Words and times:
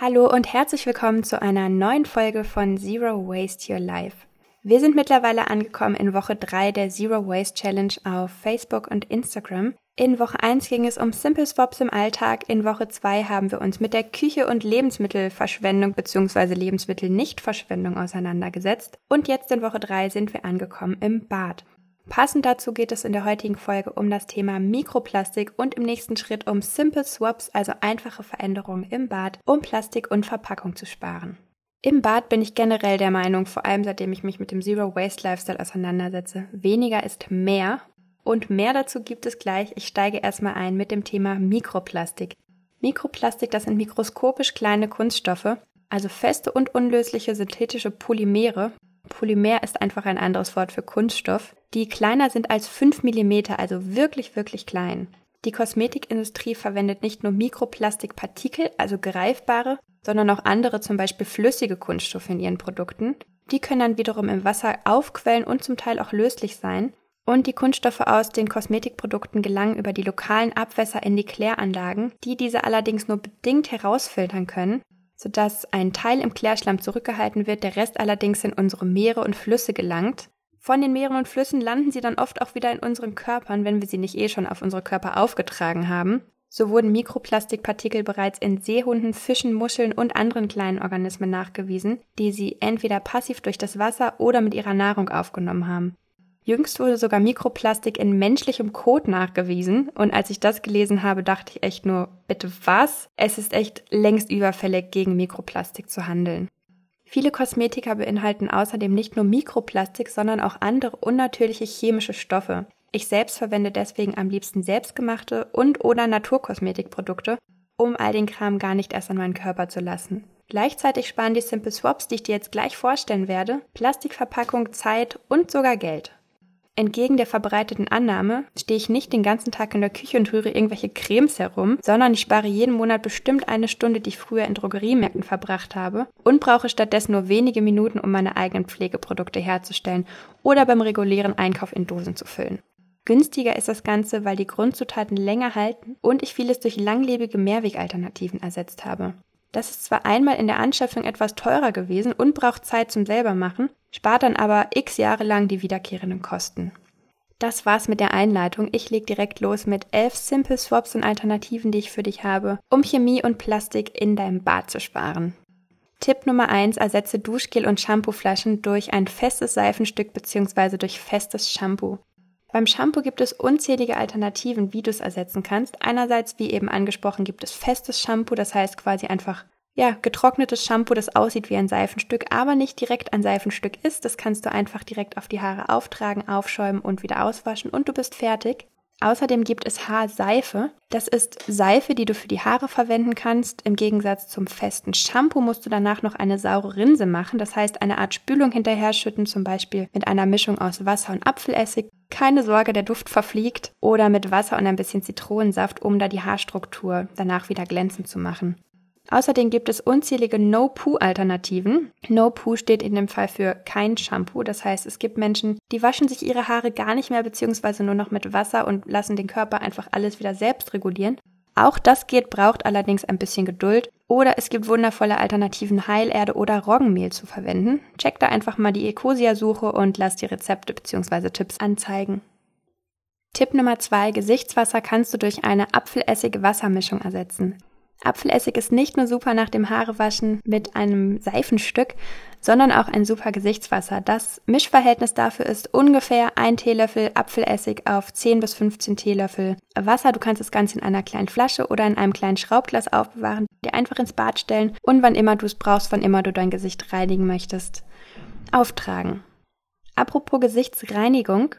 Hallo 0.00 0.26
und 0.26 0.50
herzlich 0.50 0.86
willkommen 0.86 1.22
zu 1.22 1.40
einer 1.42 1.68
neuen 1.68 2.06
Folge 2.06 2.44
von 2.44 2.78
Zero 2.78 3.28
Waste 3.28 3.70
Your 3.70 3.78
Life. 3.78 4.26
Wir 4.62 4.80
sind 4.80 4.96
mittlerweile 4.96 5.48
angekommen 5.48 5.94
in 5.94 6.14
Woche 6.14 6.34
3 6.34 6.72
der 6.72 6.88
Zero 6.88 7.26
Waste 7.26 7.54
Challenge 7.54 7.92
auf 8.02 8.30
Facebook 8.30 8.88
und 8.90 9.04
Instagram. 9.10 9.74
In 9.94 10.18
Woche 10.18 10.42
1 10.42 10.70
ging 10.70 10.86
es 10.86 10.96
um 10.96 11.12
Simple 11.12 11.44
Swaps 11.44 11.82
im 11.82 11.90
Alltag. 11.90 12.48
In 12.48 12.64
Woche 12.64 12.88
2 12.88 13.24
haben 13.24 13.52
wir 13.52 13.60
uns 13.60 13.80
mit 13.80 13.92
der 13.92 14.02
Küche 14.02 14.46
und 14.46 14.64
Lebensmittelverschwendung 14.64 15.92
bzw. 15.92 16.54
Lebensmittelnichtverschwendung 16.54 17.98
auseinandergesetzt. 17.98 18.98
Und 19.10 19.28
jetzt 19.28 19.52
in 19.52 19.60
Woche 19.60 19.78
3 19.78 20.08
sind 20.08 20.32
wir 20.32 20.46
angekommen 20.46 20.96
im 21.00 21.28
Bad. 21.28 21.64
Passend 22.08 22.44
dazu 22.44 22.72
geht 22.72 22.92
es 22.92 23.04
in 23.04 23.12
der 23.12 23.24
heutigen 23.24 23.56
Folge 23.56 23.92
um 23.92 24.10
das 24.10 24.26
Thema 24.26 24.58
Mikroplastik 24.58 25.52
und 25.56 25.74
im 25.74 25.84
nächsten 25.84 26.16
Schritt 26.16 26.46
um 26.46 26.60
Simple 26.60 27.04
Swaps, 27.04 27.50
also 27.50 27.72
einfache 27.80 28.22
Veränderungen 28.22 28.84
im 28.84 29.08
Bad, 29.08 29.38
um 29.46 29.60
Plastik 29.60 30.10
und 30.10 30.26
Verpackung 30.26 30.76
zu 30.76 30.84
sparen. 30.84 31.38
Im 31.80 32.02
Bad 32.02 32.28
bin 32.28 32.42
ich 32.42 32.54
generell 32.54 32.98
der 32.98 33.10
Meinung, 33.10 33.46
vor 33.46 33.64
allem 33.64 33.82
seitdem 33.84 34.12
ich 34.12 34.22
mich 34.22 34.38
mit 34.38 34.50
dem 34.50 34.62
Zero 34.62 34.94
Waste 34.94 35.26
Lifestyle 35.26 35.58
auseinandersetze, 35.58 36.48
weniger 36.52 37.02
ist 37.02 37.30
mehr 37.30 37.80
und 38.24 38.50
mehr 38.50 38.72
dazu 38.72 39.02
gibt 39.02 39.26
es 39.26 39.38
gleich. 39.38 39.72
Ich 39.76 39.86
steige 39.86 40.18
erstmal 40.18 40.54
ein 40.54 40.76
mit 40.76 40.90
dem 40.90 41.04
Thema 41.04 41.36
Mikroplastik. 41.36 42.36
Mikroplastik, 42.80 43.50
das 43.50 43.64
sind 43.64 43.76
mikroskopisch 43.76 44.54
kleine 44.54 44.88
Kunststoffe, 44.88 45.56
also 45.88 46.08
feste 46.08 46.52
und 46.52 46.74
unlösliche 46.74 47.34
synthetische 47.34 47.90
Polymere. 47.90 48.72
Polymer 49.08 49.62
ist 49.62 49.80
einfach 49.80 50.04
ein 50.04 50.18
anderes 50.18 50.54
Wort 50.56 50.72
für 50.72 50.82
Kunststoff, 50.82 51.54
die 51.74 51.88
kleiner 51.88 52.30
sind 52.30 52.50
als 52.50 52.68
5 52.68 53.02
mm, 53.02 53.52
also 53.56 53.94
wirklich, 53.94 54.36
wirklich 54.36 54.66
klein. 54.66 55.08
Die 55.44 55.52
Kosmetikindustrie 55.52 56.54
verwendet 56.54 57.02
nicht 57.02 57.22
nur 57.22 57.32
Mikroplastikpartikel, 57.32 58.70
also 58.78 58.98
greifbare, 58.98 59.78
sondern 60.04 60.30
auch 60.30 60.44
andere, 60.44 60.80
zum 60.80 60.96
Beispiel 60.96 61.26
flüssige 61.26 61.76
Kunststoffe 61.76 62.28
in 62.30 62.40
ihren 62.40 62.58
Produkten. 62.58 63.16
Die 63.50 63.58
können 63.58 63.80
dann 63.80 63.98
wiederum 63.98 64.28
im 64.28 64.44
Wasser 64.44 64.78
aufquellen 64.84 65.44
und 65.44 65.64
zum 65.64 65.76
Teil 65.76 65.98
auch 65.98 66.12
löslich 66.12 66.56
sein. 66.56 66.92
Und 67.24 67.46
die 67.46 67.52
Kunststoffe 67.52 68.00
aus 68.00 68.30
den 68.30 68.48
Kosmetikprodukten 68.48 69.42
gelangen 69.42 69.76
über 69.76 69.92
die 69.92 70.02
lokalen 70.02 70.52
Abwässer 70.52 71.02
in 71.04 71.16
die 71.16 71.24
Kläranlagen, 71.24 72.12
die 72.24 72.36
diese 72.36 72.64
allerdings 72.64 73.06
nur 73.06 73.18
bedingt 73.18 73.70
herausfiltern 73.70 74.48
können, 74.48 74.82
sodass 75.14 75.72
ein 75.72 75.92
Teil 75.92 76.20
im 76.20 76.34
Klärschlamm 76.34 76.80
zurückgehalten 76.80 77.46
wird, 77.46 77.62
der 77.62 77.76
Rest 77.76 78.00
allerdings 78.00 78.42
in 78.42 78.52
unsere 78.52 78.86
Meere 78.86 79.22
und 79.22 79.36
Flüsse 79.36 79.72
gelangt. 79.72 80.30
Von 80.64 80.80
den 80.80 80.92
Meeren 80.92 81.16
und 81.16 81.26
Flüssen 81.26 81.60
landen 81.60 81.90
sie 81.90 82.00
dann 82.00 82.14
oft 82.14 82.40
auch 82.40 82.54
wieder 82.54 82.70
in 82.70 82.78
unseren 82.78 83.16
Körpern, 83.16 83.64
wenn 83.64 83.80
wir 83.80 83.88
sie 83.88 83.98
nicht 83.98 84.16
eh 84.16 84.28
schon 84.28 84.46
auf 84.46 84.62
unsere 84.62 84.80
Körper 84.80 85.16
aufgetragen 85.16 85.88
haben. 85.88 86.22
So 86.48 86.68
wurden 86.68 86.92
Mikroplastikpartikel 86.92 88.04
bereits 88.04 88.38
in 88.38 88.60
Seehunden, 88.60 89.12
Fischen, 89.12 89.54
Muscheln 89.54 89.90
und 89.90 90.14
anderen 90.14 90.46
kleinen 90.46 90.80
Organismen 90.80 91.30
nachgewiesen, 91.30 91.98
die 92.16 92.30
sie 92.30 92.58
entweder 92.60 93.00
passiv 93.00 93.40
durch 93.40 93.58
das 93.58 93.76
Wasser 93.76 94.14
oder 94.18 94.40
mit 94.40 94.54
ihrer 94.54 94.72
Nahrung 94.72 95.08
aufgenommen 95.08 95.66
haben. 95.66 95.96
Jüngst 96.44 96.78
wurde 96.78 96.96
sogar 96.96 97.18
Mikroplastik 97.18 97.98
in 97.98 98.16
menschlichem 98.16 98.72
Kot 98.72 99.08
nachgewiesen 99.08 99.88
und 99.88 100.14
als 100.14 100.30
ich 100.30 100.38
das 100.38 100.62
gelesen 100.62 101.02
habe, 101.02 101.24
dachte 101.24 101.54
ich 101.56 101.64
echt 101.64 101.86
nur, 101.86 102.08
bitte 102.28 102.52
was? 102.64 103.08
Es 103.16 103.36
ist 103.36 103.52
echt 103.52 103.82
längst 103.90 104.30
überfällig, 104.30 104.92
gegen 104.92 105.16
Mikroplastik 105.16 105.90
zu 105.90 106.06
handeln. 106.06 106.46
Viele 107.12 107.30
Kosmetika 107.30 107.92
beinhalten 107.92 108.48
außerdem 108.48 108.94
nicht 108.94 109.16
nur 109.16 109.26
Mikroplastik, 109.26 110.08
sondern 110.08 110.40
auch 110.40 110.56
andere 110.60 110.96
unnatürliche 110.96 111.66
chemische 111.66 112.14
Stoffe, 112.14 112.64
ich 112.90 113.06
selbst 113.06 113.36
verwende 113.36 113.70
deswegen 113.70 114.16
am 114.16 114.30
liebsten 114.30 114.62
selbstgemachte 114.62 115.46
und 115.52 115.84
oder 115.84 116.06
Naturkosmetikprodukte, 116.06 117.36
um 117.76 117.96
all 117.96 118.12
den 118.12 118.24
Kram 118.24 118.58
gar 118.58 118.74
nicht 118.74 118.94
erst 118.94 119.10
an 119.10 119.18
meinen 119.18 119.34
Körper 119.34 119.68
zu 119.68 119.80
lassen. 119.80 120.24
Gleichzeitig 120.48 121.06
sparen 121.06 121.34
die 121.34 121.42
Simple 121.42 121.70
Swaps, 121.70 122.08
die 122.08 122.14
ich 122.14 122.22
dir 122.22 122.34
jetzt 122.34 122.50
gleich 122.50 122.78
vorstellen 122.78 123.28
werde, 123.28 123.60
Plastikverpackung, 123.74 124.72
Zeit 124.72 125.18
und 125.28 125.50
sogar 125.50 125.76
Geld. 125.76 126.12
Entgegen 126.74 127.18
der 127.18 127.26
verbreiteten 127.26 127.88
Annahme 127.88 128.44
stehe 128.58 128.78
ich 128.78 128.88
nicht 128.88 129.12
den 129.12 129.22
ganzen 129.22 129.50
Tag 129.50 129.74
in 129.74 129.82
der 129.82 129.90
Küche 129.90 130.16
und 130.16 130.32
rühre 130.32 130.48
irgendwelche 130.48 130.88
Cremes 130.88 131.38
herum, 131.38 131.76
sondern 131.82 132.14
ich 132.14 132.20
spare 132.20 132.46
jeden 132.46 132.72
Monat 132.72 133.02
bestimmt 133.02 133.46
eine 133.46 133.68
Stunde, 133.68 134.00
die 134.00 134.08
ich 134.08 134.16
früher 134.16 134.46
in 134.46 134.54
Drogeriemärkten 134.54 135.22
verbracht 135.22 135.76
habe 135.76 136.06
und 136.24 136.40
brauche 136.40 136.70
stattdessen 136.70 137.12
nur 137.12 137.28
wenige 137.28 137.60
Minuten, 137.60 138.00
um 138.00 138.10
meine 138.10 138.38
eigenen 138.38 138.64
Pflegeprodukte 138.64 139.38
herzustellen 139.38 140.06
oder 140.42 140.64
beim 140.64 140.80
regulären 140.80 141.36
Einkauf 141.36 141.76
in 141.76 141.86
Dosen 141.86 142.16
zu 142.16 142.24
füllen. 142.24 142.60
Günstiger 143.04 143.56
ist 143.56 143.68
das 143.68 143.82
Ganze, 143.82 144.24
weil 144.24 144.36
die 144.36 144.46
Grundzutaten 144.46 145.16
länger 145.16 145.54
halten 145.54 145.96
und 146.00 146.22
ich 146.22 146.32
vieles 146.32 146.60
durch 146.60 146.76
langlebige 146.76 147.36
Mehrwegalternativen 147.36 148.40
ersetzt 148.40 148.86
habe. 148.86 149.12
Das 149.50 149.70
ist 149.70 149.84
zwar 149.84 150.06
einmal 150.06 150.36
in 150.36 150.46
der 150.46 150.58
Anschaffung 150.58 151.04
etwas 151.04 151.34
teurer 151.34 151.72
gewesen 151.72 152.12
und 152.12 152.34
braucht 152.34 152.64
Zeit 152.64 152.90
zum 152.90 153.04
selbermachen, 153.04 153.68
spart 153.92 154.24
dann 154.24 154.34
aber 154.34 154.66
x 154.74 154.96
Jahre 154.96 155.22
lang 155.22 155.46
die 155.46 155.62
wiederkehrenden 155.62 156.22
Kosten. 156.22 156.72
Das 157.38 157.66
war's 157.66 157.88
mit 157.88 158.00
der 158.00 158.14
Einleitung. 158.14 158.68
Ich 158.70 158.90
leg 158.90 159.06
direkt 159.06 159.40
los 159.40 159.66
mit 159.66 159.86
elf 159.90 160.14
Simple 160.14 160.56
Swaps 160.56 160.94
und 160.94 161.02
Alternativen, 161.02 161.72
die 161.72 161.78
ich 161.78 161.90
für 161.90 162.02
dich 162.02 162.24
habe, 162.24 162.58
um 162.70 162.82
Chemie 162.82 163.22
und 163.22 163.38
Plastik 163.38 164.00
in 164.00 164.14
deinem 164.14 164.44
Bad 164.44 164.70
zu 164.70 164.78
sparen. 164.78 165.34
Tipp 165.98 166.24
Nummer 166.24 166.48
eins: 166.48 166.76
Ersetze 166.76 167.18
Duschgel 167.18 167.66
und 167.66 167.80
Shampooflaschen 167.80 168.62
durch 168.62 168.92
ein 168.92 169.08
festes 169.08 169.54
Seifenstück 169.54 170.12
bzw. 170.12 170.76
durch 170.78 171.00
festes 171.00 171.50
Shampoo. 171.50 171.98
Beim 172.52 172.66
Shampoo 172.66 173.02
gibt 173.02 173.20
es 173.20 173.32
unzählige 173.32 173.96
Alternativen, 173.96 174.72
wie 174.72 174.82
du 174.82 174.90
es 174.90 175.00
ersetzen 175.00 175.42
kannst. 175.42 175.82
Einerseits, 175.82 176.38
wie 176.38 176.50
eben 176.50 176.68
angesprochen, 176.68 177.24
gibt 177.24 177.42
es 177.42 177.50
festes 177.50 178.00
Shampoo, 178.00 178.34
das 178.34 178.54
heißt 178.54 178.76
quasi 178.76 179.06
einfach 179.06 179.46
ja, 179.74 179.96
getrocknetes 180.02 180.64
Shampoo, 180.64 180.94
das 180.94 181.16
aussieht 181.16 181.48
wie 181.48 181.56
ein 181.56 181.68
Seifenstück, 181.68 182.26
aber 182.30 182.54
nicht 182.54 182.80
direkt 182.80 183.12
ein 183.12 183.22
Seifenstück 183.22 183.82
ist. 183.84 184.04
Das 184.04 184.16
kannst 184.16 184.44
du 184.44 184.52
einfach 184.52 184.84
direkt 184.84 185.16
auf 185.16 185.28
die 185.28 185.40
Haare 185.40 185.70
auftragen, 185.70 186.28
aufschäumen 186.28 186.82
und 186.82 187.02
wieder 187.02 187.24
auswaschen 187.24 187.70
und 187.70 187.88
du 187.88 187.92
bist 187.92 188.14
fertig. 188.14 188.66
Außerdem 189.02 189.42
gibt 189.42 189.66
es 189.66 189.88
Haarseife. 189.88 190.70
Das 190.90 191.08
ist 191.08 191.44
Seife, 191.48 191.96
die 191.96 192.04
du 192.04 192.14
für 192.14 192.28
die 192.28 192.38
Haare 192.38 192.68
verwenden 192.68 193.16
kannst. 193.16 193.62
Im 193.62 193.74
Gegensatz 193.74 194.28
zum 194.28 194.46
festen 194.46 194.94
Shampoo 194.94 195.40
musst 195.40 195.66
du 195.66 195.70
danach 195.70 196.02
noch 196.02 196.14
eine 196.14 196.38
saure 196.38 196.76
Rinse 196.76 197.06
machen. 197.06 197.38
Das 197.40 197.56
heißt, 197.56 197.82
eine 197.82 197.98
Art 197.98 198.14
Spülung 198.14 198.52
hinterher 198.52 198.92
schütten, 198.92 199.26
zum 199.26 199.42
Beispiel 199.42 199.88
mit 199.92 200.06
einer 200.06 200.26
Mischung 200.26 200.58
aus 200.58 200.84
Wasser 200.84 201.14
und 201.14 201.26
Apfelessig. 201.26 201.88
Keine 202.10 202.44
Sorge, 202.44 202.72
der 202.72 202.84
Duft 202.84 203.08
verfliegt. 203.08 203.72
Oder 203.80 204.08
mit 204.08 204.30
Wasser 204.30 204.56
und 204.56 204.68
ein 204.68 204.76
bisschen 204.76 205.02
Zitronensaft, 205.02 205.82
um 205.82 205.98
da 205.98 206.06
die 206.06 206.22
Haarstruktur 206.22 207.08
danach 207.16 207.48
wieder 207.48 207.64
glänzend 207.64 208.06
zu 208.06 208.20
machen. 208.20 208.56
Außerdem 209.12 209.50
gibt 209.50 209.68
es 209.68 209.80
unzählige 209.80 210.38
No-Poo-Alternativen. 210.38 211.92
No-Poo 212.08 212.56
steht 212.56 212.82
in 212.82 212.94
dem 212.94 213.08
Fall 213.08 213.28
für 213.28 213.54
kein 213.66 213.98
Shampoo. 213.98 214.42
Das 214.42 214.64
heißt, 214.64 214.86
es 214.86 214.98
gibt 214.98 215.18
Menschen, 215.18 215.58
die 215.70 215.82
waschen 215.82 216.08
sich 216.08 216.26
ihre 216.26 216.48
Haare 216.48 216.70
gar 216.70 216.94
nicht 216.94 217.10
mehr 217.10 217.22
beziehungsweise 217.22 217.84
nur 217.84 217.94
noch 217.94 218.10
mit 218.10 218.32
Wasser 218.32 218.66
und 218.66 218.86
lassen 218.86 219.14
den 219.14 219.26
Körper 219.26 219.60
einfach 219.60 219.88
alles 219.90 220.18
wieder 220.18 220.34
selbst 220.34 220.72
regulieren. 220.72 221.18
Auch 221.54 221.78
das 221.78 222.06
geht, 222.06 222.30
braucht 222.30 222.64
allerdings 222.64 223.04
ein 223.04 223.18
bisschen 223.18 223.44
Geduld. 223.44 223.90
Oder 224.08 224.38
es 224.38 224.48
gibt 224.48 224.66
wundervolle 224.66 225.18
Alternativen, 225.18 225.86
Heilerde 225.86 226.32
oder 226.32 226.60
Roggenmehl 226.60 227.12
zu 227.12 227.26
verwenden. 227.26 227.80
Check 227.98 228.18
da 228.18 228.28
einfach 228.28 228.56
mal 228.56 228.72
die 228.72 228.88
Ecosia-Suche 228.88 229.72
und 229.72 229.98
lass 229.98 230.16
die 230.16 230.26
Rezepte 230.26 230.72
bzw. 230.72 231.28
Tipps 231.28 231.58
anzeigen. 231.58 232.22
Tipp 233.34 233.52
Nummer 233.52 233.78
zwei: 233.78 234.10
Gesichtswasser 234.10 234.80
kannst 234.80 235.12
du 235.12 235.18
durch 235.18 235.44
eine 235.44 235.74
Apfelessig-Wassermischung 235.74 237.02
ersetzen. 237.02 237.58
Apfelessig 238.04 238.56
ist 238.56 238.72
nicht 238.72 238.96
nur 238.96 239.06
super 239.06 239.34
nach 239.34 239.48
dem 239.48 239.70
Haarewaschen 239.70 240.40
mit 240.44 240.74
einem 240.76 241.20
Seifenstück, 241.20 241.94
sondern 242.40 242.72
auch 242.72 242.88
ein 242.88 243.04
super 243.04 243.30
Gesichtswasser. 243.30 244.00
Das 244.00 244.42
Mischverhältnis 244.46 245.14
dafür 245.14 245.46
ist 245.46 245.72
ungefähr 245.72 246.32
ein 246.36 246.56
Teelöffel 246.56 247.12
Apfelessig 247.14 247.82
auf 247.86 248.12
10 248.12 248.40
bis 248.40 248.54
15 248.54 248.96
Teelöffel 248.96 249.56
Wasser. 249.78 250.12
Du 250.12 250.18
kannst 250.18 250.40
das 250.40 250.50
Ganze 250.50 250.78
in 250.78 250.84
einer 250.84 251.04
kleinen 251.04 251.28
Flasche 251.28 251.68
oder 251.68 251.86
in 251.86 251.96
einem 251.96 252.12
kleinen 252.12 252.36
Schraubglas 252.36 252.92
aufbewahren, 252.92 253.46
dir 253.64 253.74
einfach 253.74 253.98
ins 253.98 254.12
Bad 254.12 254.40
stellen 254.40 254.76
und 254.82 255.02
wann 255.02 255.14
immer 255.14 255.36
du 255.36 255.46
es 255.46 255.54
brauchst, 255.54 255.92
wann 255.92 256.02
immer 256.02 256.22
du 256.22 256.32
dein 256.32 256.50
Gesicht 256.50 256.92
reinigen 256.92 257.26
möchtest, 257.26 257.84
auftragen. 258.50 259.22
Apropos 259.94 260.40
Gesichtsreinigung, 260.40 261.54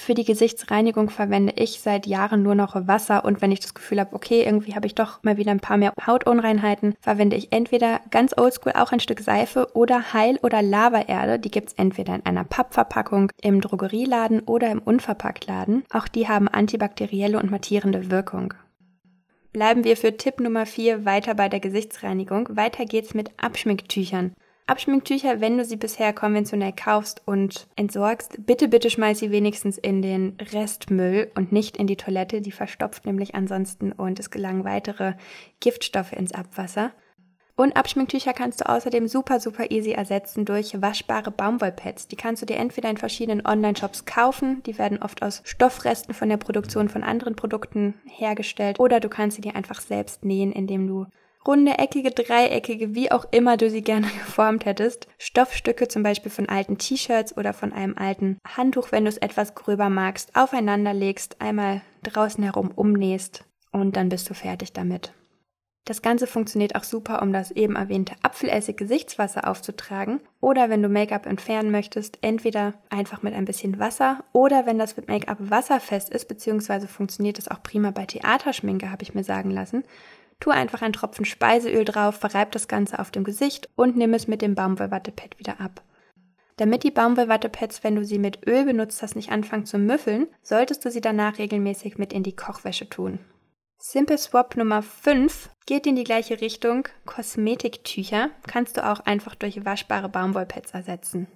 für 0.00 0.14
die 0.14 0.24
Gesichtsreinigung 0.24 1.10
verwende 1.10 1.54
ich 1.56 1.80
seit 1.80 2.06
Jahren 2.06 2.42
nur 2.42 2.54
noch 2.54 2.74
Wasser 2.86 3.24
und 3.24 3.42
wenn 3.42 3.52
ich 3.52 3.60
das 3.60 3.74
Gefühl 3.74 4.00
habe, 4.00 4.14
okay, 4.14 4.42
irgendwie 4.44 4.74
habe 4.74 4.86
ich 4.86 4.94
doch 4.94 5.22
mal 5.22 5.36
wieder 5.36 5.50
ein 5.50 5.60
paar 5.60 5.76
mehr 5.76 5.92
Hautunreinheiten, 6.06 6.94
verwende 7.00 7.36
ich 7.36 7.52
entweder 7.52 8.00
ganz 8.10 8.36
oldschool 8.36 8.72
auch 8.72 8.92
ein 8.92 9.00
Stück 9.00 9.20
Seife 9.20 9.68
oder 9.74 10.12
Heil- 10.12 10.40
oder 10.42 10.62
Lavaerde. 10.62 11.38
Die 11.38 11.50
gibt's 11.50 11.74
entweder 11.74 12.14
in 12.14 12.26
einer 12.26 12.44
Pappverpackung, 12.44 13.30
im 13.42 13.60
Drogerieladen 13.60 14.40
oder 14.40 14.70
im 14.70 14.80
Unverpacktladen. 14.80 15.84
Auch 15.92 16.08
die 16.08 16.28
haben 16.28 16.48
antibakterielle 16.48 17.38
und 17.38 17.50
mattierende 17.50 18.10
Wirkung. 18.10 18.54
Bleiben 19.52 19.84
wir 19.84 19.96
für 19.96 20.16
Tipp 20.16 20.40
Nummer 20.40 20.66
4 20.66 21.04
weiter 21.04 21.34
bei 21.34 21.48
der 21.48 21.60
Gesichtsreinigung. 21.60 22.48
Weiter 22.52 22.84
geht's 22.84 23.14
mit 23.14 23.30
Abschminktüchern. 23.38 24.34
Abschminktücher, 24.68 25.40
wenn 25.40 25.56
du 25.56 25.64
sie 25.64 25.76
bisher 25.76 26.12
konventionell 26.12 26.72
kaufst 26.72 27.22
und 27.24 27.68
entsorgst, 27.76 28.44
bitte, 28.46 28.68
bitte 28.68 28.90
schmeiß 28.90 29.18
sie 29.18 29.30
wenigstens 29.30 29.78
in 29.78 30.02
den 30.02 30.36
Restmüll 30.52 31.30
und 31.34 31.52
nicht 31.52 31.78
in 31.78 31.86
die 31.86 31.96
Toilette. 31.96 32.42
Die 32.42 32.52
verstopft 32.52 33.06
nämlich 33.06 33.34
ansonsten 33.34 33.92
und 33.92 34.20
es 34.20 34.30
gelangen 34.30 34.64
weitere 34.64 35.14
Giftstoffe 35.60 36.12
ins 36.12 36.32
Abwasser. 36.32 36.92
Und 37.56 37.76
Abschminktücher 37.76 38.34
kannst 38.34 38.60
du 38.60 38.68
außerdem 38.68 39.08
super, 39.08 39.40
super 39.40 39.72
easy 39.72 39.90
ersetzen 39.90 40.44
durch 40.44 40.80
waschbare 40.80 41.32
Baumwollpads. 41.32 42.06
Die 42.06 42.14
kannst 42.14 42.40
du 42.40 42.46
dir 42.46 42.58
entweder 42.58 42.88
in 42.88 42.98
verschiedenen 42.98 43.44
Online-Shops 43.44 44.04
kaufen. 44.04 44.62
Die 44.62 44.78
werden 44.78 45.02
oft 45.02 45.22
aus 45.22 45.42
Stoffresten 45.44 46.14
von 46.14 46.28
der 46.28 46.36
Produktion 46.36 46.88
von 46.88 47.02
anderen 47.02 47.34
Produkten 47.34 47.94
hergestellt. 48.04 48.78
Oder 48.78 49.00
du 49.00 49.08
kannst 49.08 49.34
sie 49.34 49.42
dir 49.42 49.56
einfach 49.56 49.80
selbst 49.80 50.24
nähen, 50.24 50.52
indem 50.52 50.86
du 50.86 51.06
runde, 51.48 51.78
eckige, 51.78 52.10
dreieckige, 52.10 52.94
wie 52.94 53.10
auch 53.10 53.24
immer 53.32 53.56
du 53.56 53.70
sie 53.70 53.82
gerne 53.82 54.06
geformt 54.24 54.66
hättest. 54.66 55.08
Stoffstücke 55.18 55.88
zum 55.88 56.04
Beispiel 56.04 56.30
von 56.30 56.48
alten 56.48 56.78
T-Shirts 56.78 57.36
oder 57.36 57.52
von 57.52 57.72
einem 57.72 57.96
alten 57.96 58.38
Handtuch, 58.46 58.92
wenn 58.92 59.04
du 59.04 59.08
es 59.08 59.16
etwas 59.16 59.56
gröber 59.56 59.88
magst, 59.88 60.36
aufeinander 60.36 60.94
legst, 60.94 61.40
einmal 61.40 61.80
draußen 62.04 62.44
herum 62.44 62.70
umnähst 62.76 63.44
und 63.72 63.96
dann 63.96 64.10
bist 64.10 64.28
du 64.30 64.34
fertig 64.34 64.72
damit. 64.72 65.12
Das 65.88 66.02
Ganze 66.02 66.26
funktioniert 66.26 66.76
auch 66.76 66.84
super, 66.84 67.22
um 67.22 67.32
das 67.32 67.50
eben 67.50 67.74
erwähnte 67.74 68.12
Apfelessig-Gesichtswasser 68.22 69.48
aufzutragen 69.48 70.20
oder 70.38 70.68
wenn 70.68 70.82
du 70.82 70.90
Make-up 70.90 71.24
entfernen 71.24 71.70
möchtest, 71.70 72.18
entweder 72.20 72.74
einfach 72.90 73.22
mit 73.22 73.32
ein 73.32 73.46
bisschen 73.46 73.78
Wasser 73.78 74.22
oder 74.34 74.66
wenn 74.66 74.78
das 74.78 74.98
mit 74.98 75.08
Make-up 75.08 75.38
wasserfest 75.40 76.10
ist, 76.10 76.28
beziehungsweise 76.28 76.88
funktioniert 76.88 77.38
das 77.38 77.48
auch 77.48 77.62
prima 77.62 77.90
bei 77.90 78.04
Theaterschminke, 78.04 78.90
habe 78.90 79.02
ich 79.02 79.14
mir 79.14 79.24
sagen 79.24 79.50
lassen. 79.50 79.82
Tu 80.40 80.50
einfach 80.50 80.82
einen 80.82 80.92
Tropfen 80.92 81.24
Speiseöl 81.24 81.84
drauf, 81.84 82.16
verreib 82.16 82.52
das 82.52 82.68
Ganze 82.68 82.98
auf 82.98 83.10
dem 83.10 83.24
Gesicht 83.24 83.68
und 83.74 83.96
nimm 83.96 84.14
es 84.14 84.28
mit 84.28 84.40
dem 84.42 84.54
Baumwollwattepad 84.54 85.38
wieder 85.38 85.60
ab. 85.60 85.82
Damit 86.56 86.82
die 86.82 86.90
Baumwollwattepads, 86.90 87.84
wenn 87.84 87.96
du 87.96 88.04
sie 88.04 88.18
mit 88.18 88.46
Öl 88.46 88.64
benutzt 88.64 89.02
hast, 89.02 89.16
nicht 89.16 89.30
anfangen 89.30 89.66
zu 89.66 89.78
müffeln, 89.78 90.26
solltest 90.42 90.84
du 90.84 90.90
sie 90.90 91.00
danach 91.00 91.38
regelmäßig 91.38 91.98
mit 91.98 92.12
in 92.12 92.24
die 92.24 92.34
Kochwäsche 92.34 92.88
tun. 92.88 93.20
Simple 93.80 94.18
Swap 94.18 94.56
Nummer 94.56 94.82
5 94.82 95.50
geht 95.66 95.86
in 95.86 95.94
die 95.94 96.02
gleiche 96.02 96.40
Richtung. 96.40 96.88
Kosmetiktücher 97.06 98.30
kannst 98.48 98.76
du 98.76 98.84
auch 98.84 99.00
einfach 99.00 99.36
durch 99.36 99.64
waschbare 99.64 100.08
Baumwollpads 100.08 100.72
ersetzen. 100.72 101.28